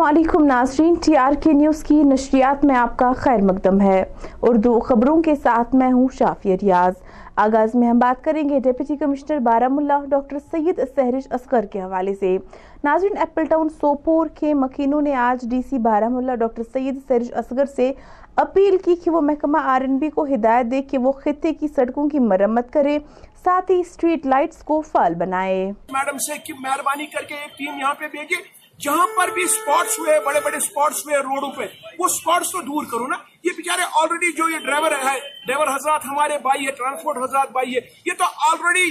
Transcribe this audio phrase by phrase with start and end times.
[0.00, 4.04] السلام علیکم ناظرین، ٹی آر کے نیوز کی نشریات میں آپ کا خیر مقدم ہے۔
[4.42, 6.92] اردو خبروں کے ساتھ میں ہوں شافی ریاض۔
[7.36, 12.14] آغاز میں ہم بات کریں گے deputy commissioner Baramulla doctor Syed Sehrish Asgar کے حوالے
[12.14, 12.36] سے۔
[12.84, 17.66] ناظرین، ایپل ٹاؤن سوپور کے مکینوں نے آج D C Baramulla doctor Syed Sehrish Asgar
[17.66, 17.92] سے
[18.36, 21.68] اپیل کی کہ وہ محکمہ آر این بی کو ہدایت دے کہ وہ خطے کی
[21.68, 22.98] سڑکوں کی مرمت کرے،
[23.44, 27.78] ساتھ ہی اسٹریٹ لائٹس کو فعال بنائے۔ میڈم سے کی مہربانی کر کے ایک ٹیم
[27.80, 31.66] یہاں پہ بھیجے جہاں پر بھی سپورٹس ہوئے، بڑے بڑے سپورٹس ہوئے روڈوں پہ،
[31.98, 36.04] وہ سپورٹس تو دور کرو نا۔ یہ بیچارے آلریڈی جو یہ ڈرائیور ہے ڈرائیور حضرات
[36.04, 38.90] ہمارے بھائی ہے ٹرانسپورٹ حضرات بھائی ہے، یہ تو آلریڈی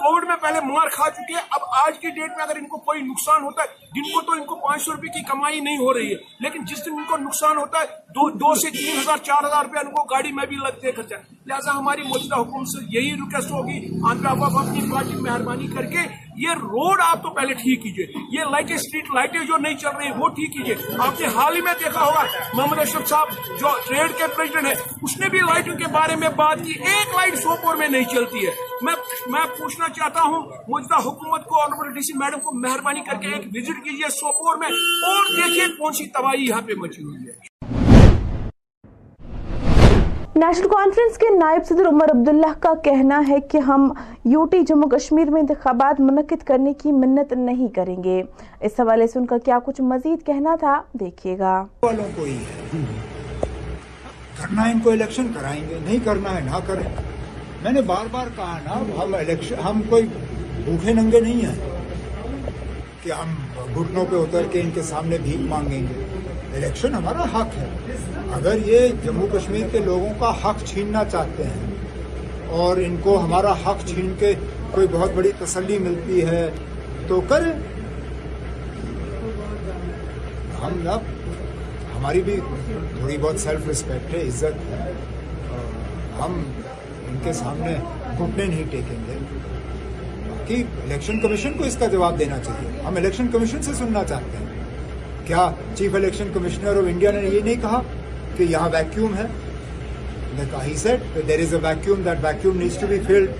[0.00, 2.78] کووڈ میں پہلے مار کھا چکے ہیں۔ اب آج کی ڈیٹ میں اگر ان کو
[2.78, 5.76] کوئی نقصان ہوتا ہے جن کو تو ان کو پانچ سو روپے کی کمائی نہیں
[5.76, 8.98] ہو رہی ہے۔ لیکن جس دن ان کو نقصان ہوتا ہے، دو دو سے تین
[8.98, 11.14] ہزار، چار ہزار روپے ان کو گاڑی میں بھی لگتے ہیں خرچہ۔
[11.46, 13.78] لہٰذا ہماری موجودہ حکومت سے یہی ریکویسٹ ہوگی،
[14.10, 18.44] آندھرا آپ اپنی پارٹی مہربانی کر کے یہ روڈ آپ تو پہلے ٹھیک کیجیے۔ یہ
[18.50, 21.72] لائٹیں اسٹریٹ لائٹیں جو نہیں چل رہی وہ ٹھیک کیجیے۔ آپ نے حال ہی میں
[21.84, 22.24] دیکھا ہوگا،
[22.54, 23.28] محمد اشرف صاحب
[23.60, 27.16] جو ٹریڈ کے پریزیڈنٹ ہے اس نے بھی لائٹوں کے بارے میں بات کی۔ ایک
[27.16, 28.50] لائٹ سوپور میں نہیں چلتی ہے۔
[28.82, 28.94] میں
[29.26, 33.28] میں پوچھنا چاہتا ہوں، موجودہ حکومت کو آنریبل ڈی سی میڈم کو مہربانی کر کے
[33.28, 37.49] ایک وزٹ کیجیے سوپور میں۔ اور دیکھیے کون سی تباہی یہاں پہ مچی ہوئی ہے۔
[40.40, 43.92] نیشنل کانفرنس کے نائب صدر عمر عبداللہ کا کہنا ہے کہ ہم
[44.24, 48.22] یوٹی جموں، کشمیر میں انتخابات منعقد کرنے کی منت نہیں کریں گے۔
[48.60, 52.36] اس حوالے سے ان کا کیا کچھ مزید کہنا تھا، دیکھیے گا۔ والوں کو ہی
[52.36, 52.78] ہے
[54.38, 56.96] کرنا ان کو الیکشن کرائیں گے۔ نہیں کرنا ہے، نہ کریں۔
[57.62, 60.06] میں نے بار بار کہا نا، ہم الیکشن ہم کوئی
[60.64, 61.70] بھوکے ننگے نہیں ہیں
[63.02, 63.34] کہ ہم
[63.74, 66.04] گھٹنوں پہ اتر کے ان کے سامنے بھیک مانگیں گے۔
[66.56, 67.68] الیکشن ہمارا حق ہے۔
[68.32, 71.70] اگر یہ جموں کشمیر کے لوگوں کا حق چھیننا چاہتے ہیں
[72.46, 74.32] اور ان کو ہمارا حق چھین کے
[74.70, 76.50] کوئی بہت بڑی تسلی ملتی ہے،
[77.08, 77.52] تو کریں
[80.62, 81.00] ہم اب
[81.98, 82.36] ہماری بھی
[82.98, 84.92] تھوڑی بہت سیلف رسپیکٹ ہے، عزت ہے۔
[86.18, 86.42] ہم
[87.08, 87.76] ان کے سامنے
[88.18, 89.18] گھٹنے نہیں ٹیکیں گے۔
[90.28, 94.36] باقی الیکشن کمیشن کو اس کا جواب دینا چاہیے۔ ہم الیکشن کمیشن سے سننا چاہتے
[94.36, 94.46] ہیں۔
[95.26, 97.82] کیا chief election commissioner of India نے یہ نہیں کہا؟
[98.40, 99.26] کہ یہاں ویکیوم ہے۔
[100.66, 103.30] He said there is a vacuum that vacuum needs to be filled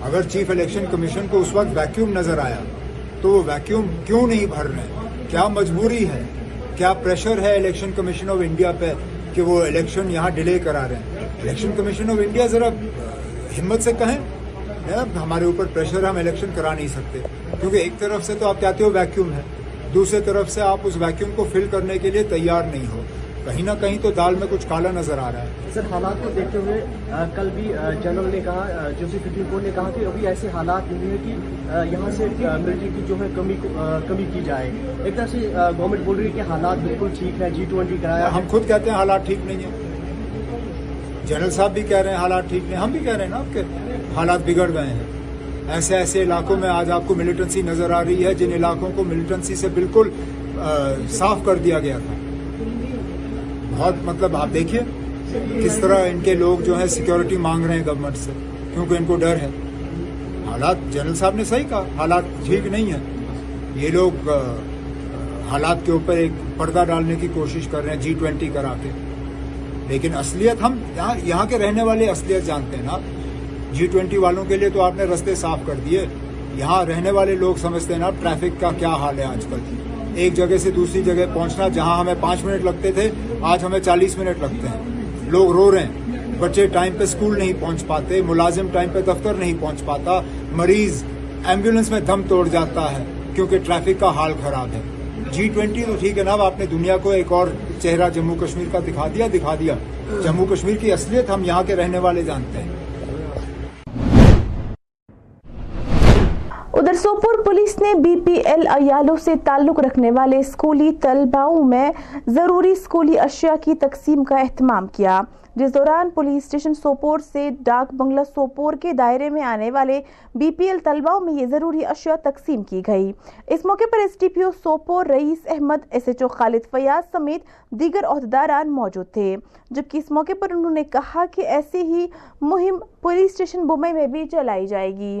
[0.00, 2.58] اگر چیف الیکشن کمیشن کو اس وقت ویکیوم نظر آیا،
[3.20, 4.86] تو وہ ویکیوم کیوں نہیں بھر رہے
[5.30, 6.22] کیا مجبوری ہے؟
[6.76, 8.92] کیا پریشر ہے الیکشن کمیشن آف انڈیا پہ
[9.34, 12.68] کہ وہ الیکشن یہاں ڈیلے کرا رہے ہیں؟ الیکشن کمیشن آف انڈیا ذرا
[13.58, 14.18] ہمت سے کہیں۔
[15.16, 17.18] ہمارے اوپر پریشر ہم الیکشن کرا نہیں سکتے۔
[17.60, 19.42] کیونکہ ایک طرف سے تو آپ کہتے ہو ویکیوم ہے،
[19.94, 23.02] دوسرے طرف سے آپ اس ویکیوم کو فل کرنے کے لیے تیار نہیں ہو۔
[23.46, 26.30] کہیں نہ کہیں تو دال میں کچھ کالا نظر آ رہا ہے۔ سر حالات کو
[26.36, 26.80] دیکھتے ہوئے
[27.36, 31.10] کل بھی جنرل نے کہا جو سپریم کورٹ نے کہا کہ ابھی ایسے حالات نہیں
[31.10, 33.54] ہیں کہ یہاں سے ملٹری کی جو ہے کمی
[34.08, 34.70] کمی کی جائے۔
[35.04, 35.48] ایک طرح سے
[35.78, 38.90] گورنمنٹ بول رہی ہے کہ حالات بالکل ٹھیک ہے جی ٹوینٹی کرایا۔ ہم خود کہتے
[38.90, 42.90] ہیں حالات ٹھیک نہیں ہیں۔ جنرل صاحب بھی کہہ رہے ہیں حالات ٹھیک نہیں ہم
[42.90, 43.62] بھی کہہ رہے ہیں نا کہ
[44.16, 45.04] حالات بگڑ گئے ہیں۔
[45.72, 49.04] ایسے ایسے علاقوں میں آج آپ کو ملیٹنسی نظر آ رہی ہے جن علاقوں کو
[49.04, 50.10] ملیٹنسی سے بالکل
[51.10, 52.14] صاف کر دیا گیا تھا۔
[53.76, 54.80] بہت مطلب آپ دیکھیے
[55.64, 58.30] کس طرح ان کے لوگ جو ہے سیکیورٹی مانگ رہے ہیں گورنمنٹ سے،
[58.74, 59.48] کیونکہ ان کو ڈر ہے۔
[60.46, 63.00] حالات جنرل صاحب نے صحیح کہا، حالات ٹھیک نہیں ہیں۔
[63.76, 64.28] یہ لوگ
[65.50, 68.90] حالات کے اوپر ایک پردہ ڈالنے کی کوشش کر رہے ہیں جی ٹوینٹی کرا کے۔
[69.88, 70.78] لیکن اصلیت ہم
[71.24, 72.98] یہاں کے رہنے والے اصلیت جانتے ہیں نا۔
[73.72, 76.06] جی ٹوینٹی والوں کے لیے تو آپ نے رستے صاف کر دیے۔
[76.54, 79.85] یہاں رہنے والے لوگ سمجھتے ہیں نا، ٹریفک کا کیا حال ہے آج کل۔
[80.16, 83.10] ایک جگہ سے دوسری جگہ پہنچنا جہاں ہمیں پانچ منٹ لگتے تھے،
[83.40, 84.84] آج ہمیں چالیس منٹ لگتے ہیں۔
[85.22, 85.92] لوگ رو رہے ہیں۔
[86.38, 90.20] بچے ٹائم پہ اسکول نہیں پہنچ پاتے، ملازم ٹائم پہ دفتر نہیں پہنچ پاتا۔
[90.52, 91.02] مریض
[91.46, 93.04] ایمبولینس میں دم توڑ جاتا ہے
[93.34, 94.80] کیونکہ ٹریفک کا حال خراب ہے۔
[95.32, 97.48] جی ٹوینٹی تو ٹھیک ہے نا آپ نے دنیا کو ایک اور
[97.82, 99.74] چہرہ جموں کشمیر کا دکھا دیا دکھا دیا۔
[100.24, 102.68] جموں کشمیر کی اصلیت ہم یہاں کے رہنے والے جانتے ہیں۔
[107.26, 111.90] پور پولیس نے بی پی ایل ایالوں سے تعلق رکھنے والے اسکولی طلباؤں میں
[112.26, 115.20] ضروری اسکولی اشیاء کی تقسیم کا اہتمام کیا۔
[115.56, 120.00] جس دوران پولیس اسٹیشن سوپور سے ڈاک بنگلہ سوپور کے دائرے میں آنے والے
[120.34, 123.12] بی پی ایل طلباؤں میں یہ ضروری اشیاء تقسیم کی گئی۔
[123.46, 127.10] اس موقع پر S D P O Sopore Rayees Ahmad S H O Khalid Fayaz
[127.12, 127.42] سمیت
[127.80, 129.36] دیگر عہدیداران موجود تھے۔
[129.70, 132.06] جبکہ اس موقع پر انہوں نے کہا کہ ایسی ہی
[132.40, 135.18] مہم پولیس اسٹیشن بمبئی میں بھی چلائی جائے گی۔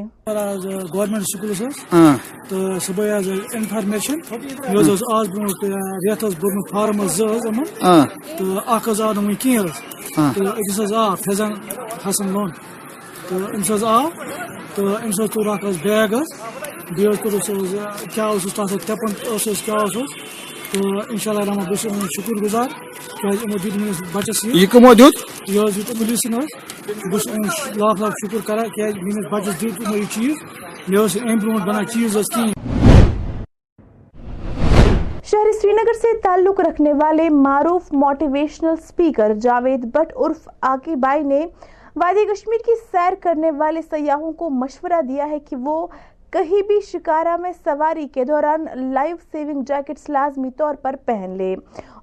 [0.94, 1.52] گورنمنٹ سکول
[2.48, 3.04] تو صبح
[3.54, 4.14] انفارمیشن۔
[5.14, 5.46] آج برو
[6.06, 7.62] ریت بورمت فارم زن
[8.38, 11.52] تو اخ آو نا أکس آو فیضان
[12.06, 12.50] حسن لون۔
[13.28, 14.08] تو أمس آو
[14.74, 16.12] تو أمس تور اخ بیگ
[16.94, 17.46] بیٚیہِ حظ کوٚرُس
[18.14, 20.10] کیٛاہ اوسُس تَتھ تٮ۪پن اوسُس کیٛاہ اوسُس
[20.70, 22.68] تہٕ اِنشاء اللہ رحمان بہٕ چھُس یِمن شُکُر گُزار۔
[23.20, 25.14] کیازِ یِمو دیُت میٲنِس بَچَس یہِ یہ کمو دیت
[25.48, 26.50] یہِ حظ دیُت پُلیٖسن حظ
[27.10, 27.48] بہٕ چھُس یِمن
[27.80, 30.36] لاکھ لاکھ شُکُر کران کیازِ میٲنِس بَچَس دیُت یِمو یہِ چیٖز۔
[30.88, 32.55] مےٚ اوس اَمہِ برونٛٹھ بَنان چیٖز حظ کِہیٖنۍ
[36.36, 41.46] تعلق رکھنے والے معروف موٹیویشنل سپیکر جاوید بٹ عرف آکی بائی نے
[41.96, 45.86] وادی کشمیر کی سیر کرنے والے سیاحوں کو مشورہ دیا ہے کہ وہ
[46.32, 51.54] کہیں بھی شکارا میں سواری کے دوران لائف سیونگ جیکٹس لازمی طور پر پہن لے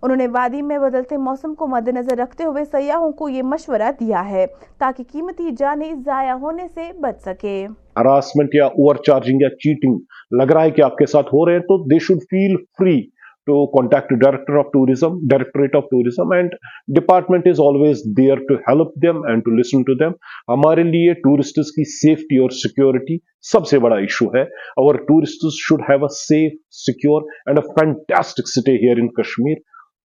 [0.01, 3.91] انہوں نے وادی میں بدلتے موسم کو مد نظر رکھتے ہوئے سیاحوں کو یہ مشورہ
[3.99, 4.45] دیا ہے
[4.77, 7.67] تاکہ قیمتی جانیں ضائع ہونے سے بچ سکے۔
[7.99, 9.99] ہراسمنٹ یا اوور چارجنگ یا چیٹنگ
[10.31, 13.12] لگ رہا ہے کہ آپ کے ساتھ ہو رہے ہیں تو they should feel free
[13.47, 16.53] to contact director of tourism directorate of tourism and
[16.95, 20.11] department is always there to help them and to listen to them
[20.53, 23.17] ہمارے لیے ٹورسٹس کی سیفٹی اور سیکورٹی
[23.51, 24.41] سب سے بڑا ایشو ہے۔
[24.83, 26.53] اور tourist should have a safe
[26.85, 29.57] secure and a fantastic stay here in Kashmir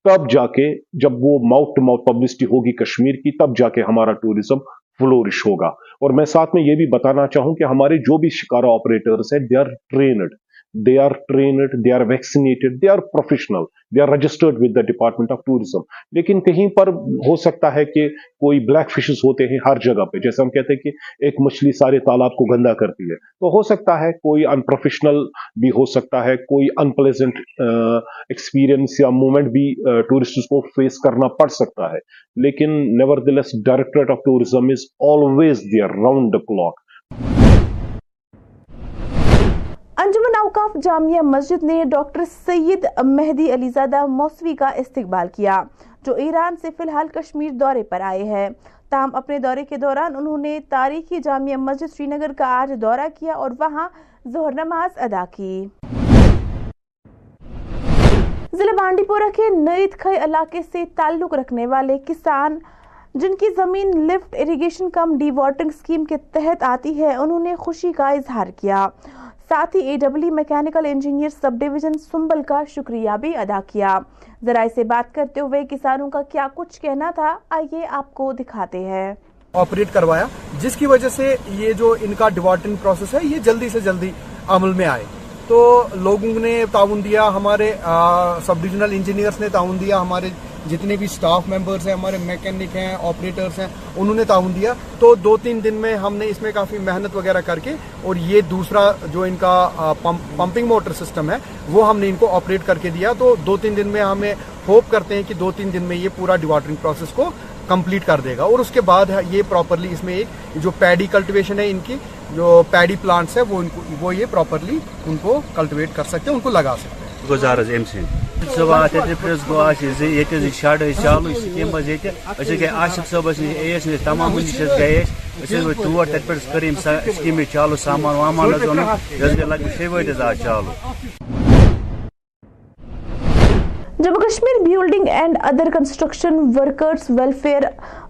[0.06, 0.68] تب جا کے
[1.04, 4.60] جب وہ ماؤتھ ٹو ماؤتھ پبلسٹی ہوگی کشمیر کی، تب جا کے ہمارا ٹوریزم
[5.00, 5.68] فلورش ہوگا۔
[6.06, 9.40] اور میں ساتھ میں یہ بھی بتانا چاہوں کہ ہمارے جو بھی شکارا آپریٹرز ہیں
[9.48, 10.34] they are trained
[10.74, 13.64] they are trained they are vaccinated they are professional
[13.96, 15.82] they are registered with the department of tourism
[16.18, 16.88] لیکن کہیں پر
[17.28, 18.08] ہو سکتا ہے کہ
[18.46, 21.72] کوئی بلیک فشز ہوتے ہیں ہر جگہ پہ، جیسے ہم کہتے ہیں کہ ایک مچھلی
[21.72, 25.24] سارے تالاب کو گندا کرتی ہے۔ تو ہو سکتا ہے کوئی ان پروفیشنل
[25.62, 29.66] بھی ہو سکتا ہے، کوئی ان پلیزنٹ ایکسپیرئنس یا مومنٹ بھی
[30.10, 32.00] ٹورسٹ کو فیس کرنا پڑ سکتا ہے۔
[32.38, 32.80] لیکن
[33.26, 36.86] nevertheless directorate of tourism is always there round the clock
[40.38, 45.62] اوقاف جامعہ مسجد نے ڈاکٹر سید مہدی علی زادہ موسوی کا استقبال کیا،
[46.06, 48.50] جو ایران سے فی الحال کشمیر دورے پر آئے ہیں۔
[48.90, 53.08] تاہم، اپنے دورے کے دوران انہوں نے تاریخی جامعہ مسجد سری نگر کا آج دورہ
[53.20, 53.88] کیا اور وہاں
[54.34, 55.66] ظہر نماز ادا کی۔
[58.54, 62.58] ضلع بانڈی پورہ کے نیت کھئی علاقے سے تعلق رکھنے والے کسان،
[63.16, 67.92] جن کی زمین lift irrigation cum dewatering scheme کے تحت آتی ہے، انہوں نے خوشی
[67.92, 68.88] کا اظہار کیا۔
[69.50, 73.98] ساتھ ہی A double E mechanical engineer sub division Sumbal کا شکریہ بھی ادا کیا۔
[74.46, 78.80] ذرائع سے بات کرتے ہوئے کسانوں کا کیا کچھ کہنا تھا، آئیے آپ کو دکھاتے
[78.86, 79.14] ہیں۔
[79.54, 80.26] آپریٹ کروایا،
[80.62, 84.12] جس کی وجہ سے یہ جو ان کا ڈیوارٹنگ پروسیس ہے، یہ جلدی سے جلدی
[84.48, 85.04] عمل میں آئے۔
[85.48, 87.72] تو لوگوں نے تعاون دیا، ہمارے
[88.46, 90.30] سب ڈویژنل انجینئرس نے تعاون دیا، ہمارے
[90.66, 95.16] جتنے بھی سٹاف ممبرز ہیں، ہمارے میکینک ہیں آپریٹرز ہیں، انہوں نے تعاون دیا۔ تو
[95.16, 98.42] دو تین دن میں ہم نے اس میں کافی محنت وغیرہ کر کے اور یہ
[98.42, 99.94] دوسرا جو ان کا
[100.36, 101.38] پمپنگ موٹر سسٹم ہے،
[101.70, 104.34] وہ ہم نے ان کو آپریٹ کر کے دیا۔ تو دو تین دن میں ہمیں
[104.68, 107.32] ہوپ کرتے ہیں کہ دو تین دن میں یہ پورا ڈیواٹرنگ پروسیس کو
[107.68, 111.08] کمپلیٹ کر دے گا۔ اور اس کے بعد یہ پراپرلی اس میں ایک جو پیڈی
[111.08, 111.96] کلٹیویشن ہے، ان کی
[112.36, 116.30] جو پیڈی پلانٹس ہے، وہ ان کو، وہ یہ پراپرلی ان کو کلٹیویٹ کر سکتے
[116.30, 117.28] ہیں، ان کو لگا سکتے ہیں۔
[118.38, 119.64] گزار ام سن صبح پرس گو
[120.02, 120.24] یہ
[120.54, 125.04] شڈ چالو سکیم گئی عاشق صبس نش ایس نش تمام نش گئے
[125.74, 126.70] تور تر پہ کر
[127.08, 128.78] سکیم چالو سامان وامان اون
[129.20, 130.72] گئی لگ بھگ شی وٹ آج چالو
[134.00, 137.64] Jammu Kashmir Building and Other Construction Workers Welfare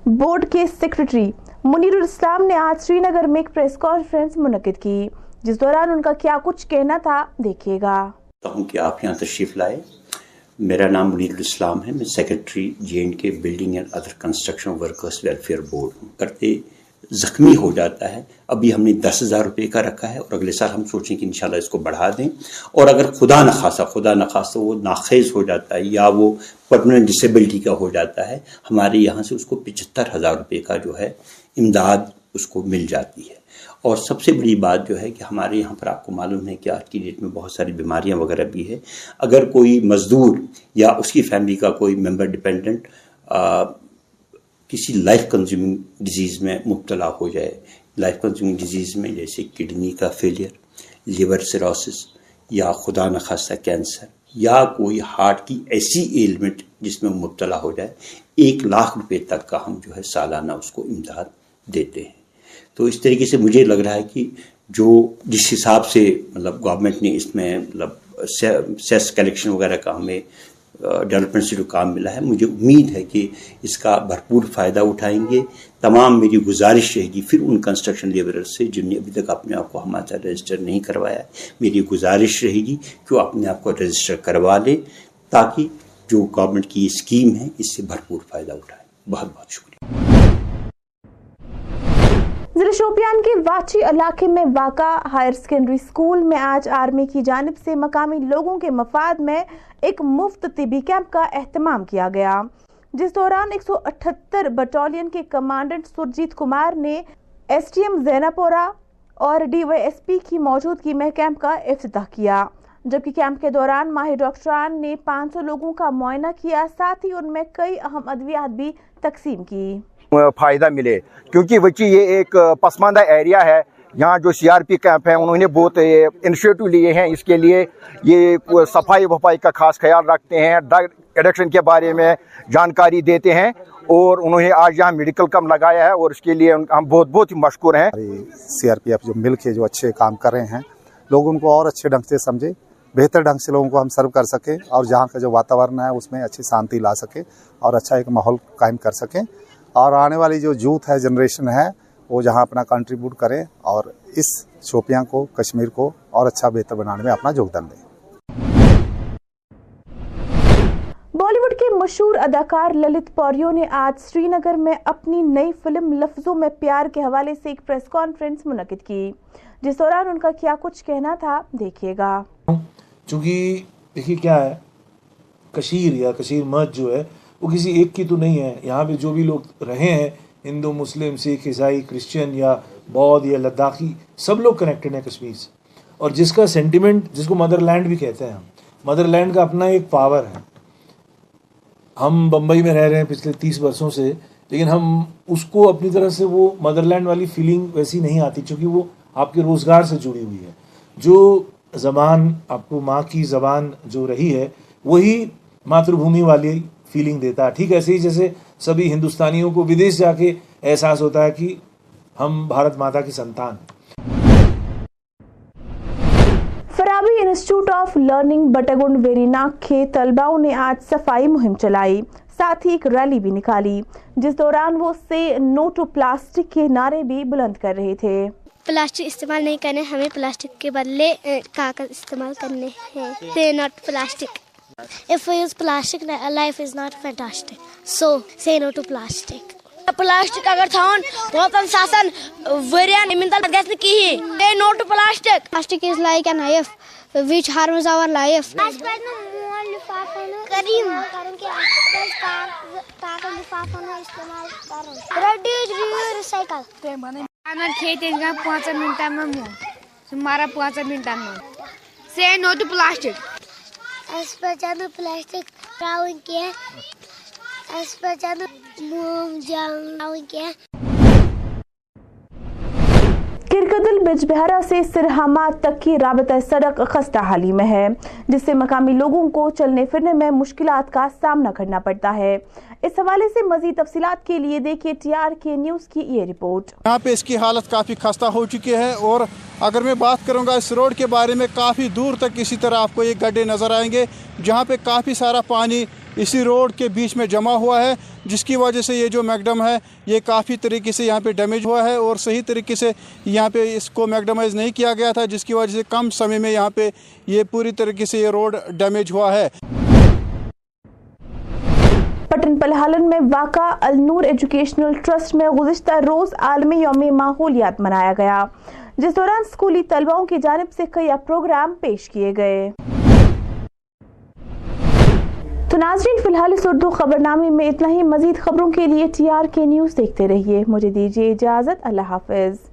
[0.08, 1.30] Board کے سیکرٹری
[1.66, 5.08] منیر الاسلام نے آج سری نگر میں ایک پریس کانفرنس منعقد کی
[5.44, 8.10] جس دوران ان کا کیا کچھ کہنا تھا دیکھیے گا
[8.72, 9.76] کہ آپ یہاں تشریف لائے
[10.60, 14.70] میرا نام منیر الاسلام ہے، میں secretary G J and K Building and Other Construction
[14.70, 16.56] Workers Welfare Board ہوں۔ کرتے
[17.12, 20.52] زخمی ہو جاتا ہے۔ ابھی ہم نے دس ہزار روپے کا رکھا ہے اور اگلے
[20.52, 22.30] سال ہم سوچیں کہ انشاءاللہ اس کو بڑھا دیں۔
[22.72, 26.34] اور اگر خدا نخواستہ خدا نخواستہ وہ ناخیز ہو جاتا ہے یا وہ
[26.70, 28.40] پرماننٹ ڈسیبلٹی کا ہو جاتا ہے،
[28.72, 31.10] ہمارے یہاں سے اس کو پچہتر ہزار روپے کا جو ہے
[31.58, 31.98] امداد
[32.34, 33.47] اس کو مل جاتی ہے۔
[33.82, 36.56] اور سب سے بڑی بات جو ہے کہ ہمارے یہاں پر آپ کو معلوم ہے
[36.56, 38.80] کہ آج کی ڈیٹ میں بہت ساری بیماریاں وغیرہ بھی ہے
[39.18, 40.38] اگر کوئی مزدور
[40.76, 42.88] یا اس کی فیملی کا کوئی ممبر ڈپینڈنٹ
[44.68, 47.60] کسی لائف کنزیومنگ ڈیزیز میں مبتلا ہو جائے
[47.98, 50.50] لائف کنزیومنگ ڈیزیز میں جیسے کڈنی کا فیلئر
[51.06, 52.06] لیور سیروسس
[52.50, 54.06] یا خدا نخواستہ کینسر
[54.36, 57.90] یا کوئی ہارٹ کی ایسی ایلمنٹ جس میں مبتلا ہو جائے،
[58.36, 61.26] ایک لاکھ روپے تک کا ہم جو ہے سالانہ اس کو امداد
[61.68, 62.17] دیتے ہیں۔
[62.80, 64.26] تو اس طریقے سے مجھے لگ رہا ہے کہ
[64.70, 66.04] جو جس حساب سے
[66.36, 67.90] مطلب گورنمنٹ نے اس میں مطلب
[68.80, 70.20] سیس کلیکشن وغیرہ کا ہمیں
[70.82, 73.28] ڈیولپمنٹ سے جو کام ملا ہے، مجھے امید ہے کہ
[73.62, 75.40] اس کا بھرپور فائدہ اٹھائیں گے۔
[75.82, 79.56] تمام میری گزارش رہے گی، پھر ان کنسٹرکشن لیبرر سے جن نے ابھی تک اپنے
[79.56, 81.22] آپ کو ہمارے ساتھ رجسٹر نہیں کروایا
[81.62, 84.76] میری گزارش رہے گی کہ وہ اپنے آپ کو رجسٹر کروا لے،
[85.30, 85.68] تاکہ
[86.10, 90.17] جو گورنمنٹ کی اسکیم ہے، اس سے بھرپور فائدہ اٹھائیں بہت بہت شکریہ۔
[92.58, 94.84] ضلع شوپیان کے واچی علاقے میں واقع
[95.14, 99.44] ہائر سیکنڈری سکول میں آج آرمی کی جانب سے مقامی لوگوں کے مفاد میں
[99.82, 102.42] ایک مفت طبی کیمپ کا اہتمام کیا گیا۔
[102.94, 107.02] جس دوران ایک سو اٹھتر بٹالین کے کمانڈنٹ سرجیت کمار نے
[107.48, 108.72] ایس ٹی ایم زیناپورا
[109.14, 112.46] اور ڈی وائی ایس پی کی موجودگی میں کیمپ کا افتتاح کیا۔
[112.86, 117.14] جبکہ کیمپ کے دوران ماہر ڈاکٹران نے پانچ سو لوگوں کا معائنہ کیا، ساتھ ہی
[117.14, 118.72] ان میں کئی اہم ادویات بھی
[119.02, 119.80] تقسیم کی۔
[120.12, 121.00] فائدہ ملے۔
[121.32, 123.62] کیونکہ وچی یہ ایک پسماندہ ایریا ہے۔
[123.94, 125.78] یہاں جو سی آر پی کیمپ ہیں، انہوں نے بہت
[126.24, 127.66] انیشیٹو لیے ہیں۔ اس کے لیے
[128.04, 128.38] یہ
[128.74, 132.16] صفائی وفائی کا خاص خیال رکھتے ہیں۔ ڈرگ ایڈکشن کے بارے میں
[132.52, 136.34] جانکاری دیتے ہیں۔ اور انہوں نے آج یہاں میڈیکل کم لگایا ہے اور اس کے
[136.34, 137.90] لیے ہم بہت بہت ہی مشکور ہیں۔
[138.38, 140.62] سی آر پی ایف جو مل کے جو اچھے کام کر رہے ہیں،
[141.12, 142.52] لوگ ان کو اور اچھے ڈھنگ سے سمجھے،
[142.96, 145.98] بہتر ڈھنگ سے لوگوں کو ہم سرو کر سکیں اور جہاں کا جو واتاورن ہے،
[145.98, 147.22] اس میں اچھی شانتی لا سکیں
[147.60, 149.22] اور اچھا ایک ماحول قائم کر سکیں۔
[149.78, 151.68] اور آنے والی جو یوتھ ہے جنریشن ہے
[152.10, 153.84] وہ جہاں اپنا کنٹریبیوٹ کریں اور
[154.16, 154.26] اس
[154.62, 157.86] شوپیاں کو کشمیر کو اور اچھا بہتر بنانے میں اپنا یوگدان دیں
[161.14, 165.94] بالی ووڈ کے مشہور اداکار للت پوریو نے آج سری نگر میں اپنی نئی فلم
[165.94, 169.12] لفظوں میں پیار کے حوالے سے ایک پریس کانفرنس منعقد کی۔
[169.62, 172.24] جس دوران ان کا کیا کچھ کہنا تھا دیکھیے گا۔
[173.06, 173.62] چونکہ
[173.96, 174.56] دیکھیے کیا ہے
[175.52, 177.04] کشیر یا کشیر مرد جو ہے
[177.42, 180.10] وہ کسی ایک کی تو نہیں ہے۔ یہاں پہ جو بھی لوگ رہے ہیں،
[180.46, 182.56] ہندو، مسلم، سکھ، عیسائی، کرسچن یا
[182.92, 185.50] بودھ یا لداخی، سب لوگ کنیکٹڈ ہیں کشمیر سے۔
[185.98, 188.42] اور جس کا سینٹیمنٹ جس کو مدر لینڈ بھی کہتے ہیں ہم
[188.86, 190.40] مدر لینڈ کا اپنا ایک پاور ہے۔
[192.02, 194.14] ہم بمبئی میں رہ رہے ہیں پچھلے تیس برسوں سے،
[194.50, 198.42] لیکن ہم اس کو اپنی طرح سے وہ مدر لینڈ والی فیلنگ ویسی نہیں آتی،
[198.42, 198.82] چونکہ وہ
[199.14, 200.52] آپ کے روزگار سے جڑی ہوئی ہے۔
[200.98, 204.48] جو زبان، آپ کو ماں کی زبان جو رہی ہے،
[204.86, 205.26] وہی
[205.66, 206.60] ماتر بھومی والی
[206.92, 208.28] فیلنگ دیتا ہے۔ ٹھیک ایسے ہی جیسے
[208.66, 211.54] سبھی ہندوستانیوں کو ودیش جا کے احساس ہوتا ہے کہ
[212.20, 213.56] ہم بھارت ماتا کی سنتان
[216.78, 222.02] Farabi institute of learning Batgund Verinag کے طلباؤں نے آج صفائی مہم چلائی۔
[222.38, 223.82] ساتھ ہی ایک ریلی بھی نکالی
[224.18, 228.28] جس دوران وہ سے نو ٹو پلاسٹک کے نعرے بھی بلند کر رہے تھے۔
[228.66, 231.14] پلاسٹک استعمال نہیں کرنے ہمیں پلاسٹک کے بدلے
[231.54, 234.38] کاغذ استعمال کرنے ہیں۔ Not plastic
[235.10, 237.58] If we use plastic, life is not fantastic.
[237.84, 239.54] So, say no to plastic.
[239.98, 242.08] Plastic اگر تھاون پانچن ساسن
[242.72, 246.70] ورین امن تل گژھِ نہٕ کِہیٖنۍ say no to plastic Plastic is like a knife
[247.30, 248.54] which harms our life.
[257.46, 261.26] اگر کھیت گا پانچن منٹن میں مو مارا پانچن منٹن
[262.42, 263.37] no to plastic
[264.16, 264.40] اَسہِ
[264.96, 265.46] پلاسٹک
[265.80, 266.52] تراوٕنۍ کینٛہہ
[268.90, 269.74] موم جام
[273.78, 277.88] کینٛہہ بج بہارا سے سرہامہ تک کی رابطہ سڑک خستہ حالی میں ہے
[278.28, 282.36] جس سے مقامی لوگوں کو چلنے پھرنے میں مشکلات کا سامنا کرنا پڑتا ہے
[282.84, 286.72] اس حوالے سے مزید تفصیلات کے لیے دیکھیے ٹی آر کے نیوز کی یہ رپورٹ
[286.86, 289.22] یہاں پہ اس کی حالت کافی خستہ ہو چکی ہے اور
[289.60, 292.80] اگر میں بات کروں گا اس روڈ کے بارے میں کافی دور تک اسی طرح
[292.80, 294.06] آپ کو یہ گڈھے نظر آئیں گے
[294.44, 295.84] جہاں پہ کافی سارا پانی
[296.18, 297.94] اسی روڈ کے بیچ میں جمع ہوا ہے،
[298.26, 301.66] جس کی وجہ سے یہ جو میکڈم ہے، یہ کافی طریقے سے یہاں پہ ڈیمیج
[301.66, 302.92] ہوا ہے اور صحیح طریقے سے
[303.26, 306.38] یہاں پہ اس کو میکڈمائز نہیں کیا گیا تھا، جس کی وجہ سے کم سمے
[306.38, 306.90] میں یہاں پہ
[307.28, 309.48] یہ پوری طریقے سے یہ روڈ ڈیمیج ہوا ہے۔
[312.30, 318.44] پٹن پلہالن میں واقع النور ایجوکیشنل ٹرسٹ میں گزشتہ روز عالمی یوم ماحولیات منایا گیا،
[318.98, 322.70] جس دوران اسکولی طلباؤں کی جانب سے کئی پروگرام پیش کیے گئے۔
[325.78, 329.06] تو ناظرین فی الحال اس اردو خبر نامے میں اتنا ہی، مزید خبروں کے لیے
[329.18, 332.67] ٹی آر کے نیوز دیکھتے رہیے۔ مجھے دیجیے اجازت۔ اللہ حافظ۔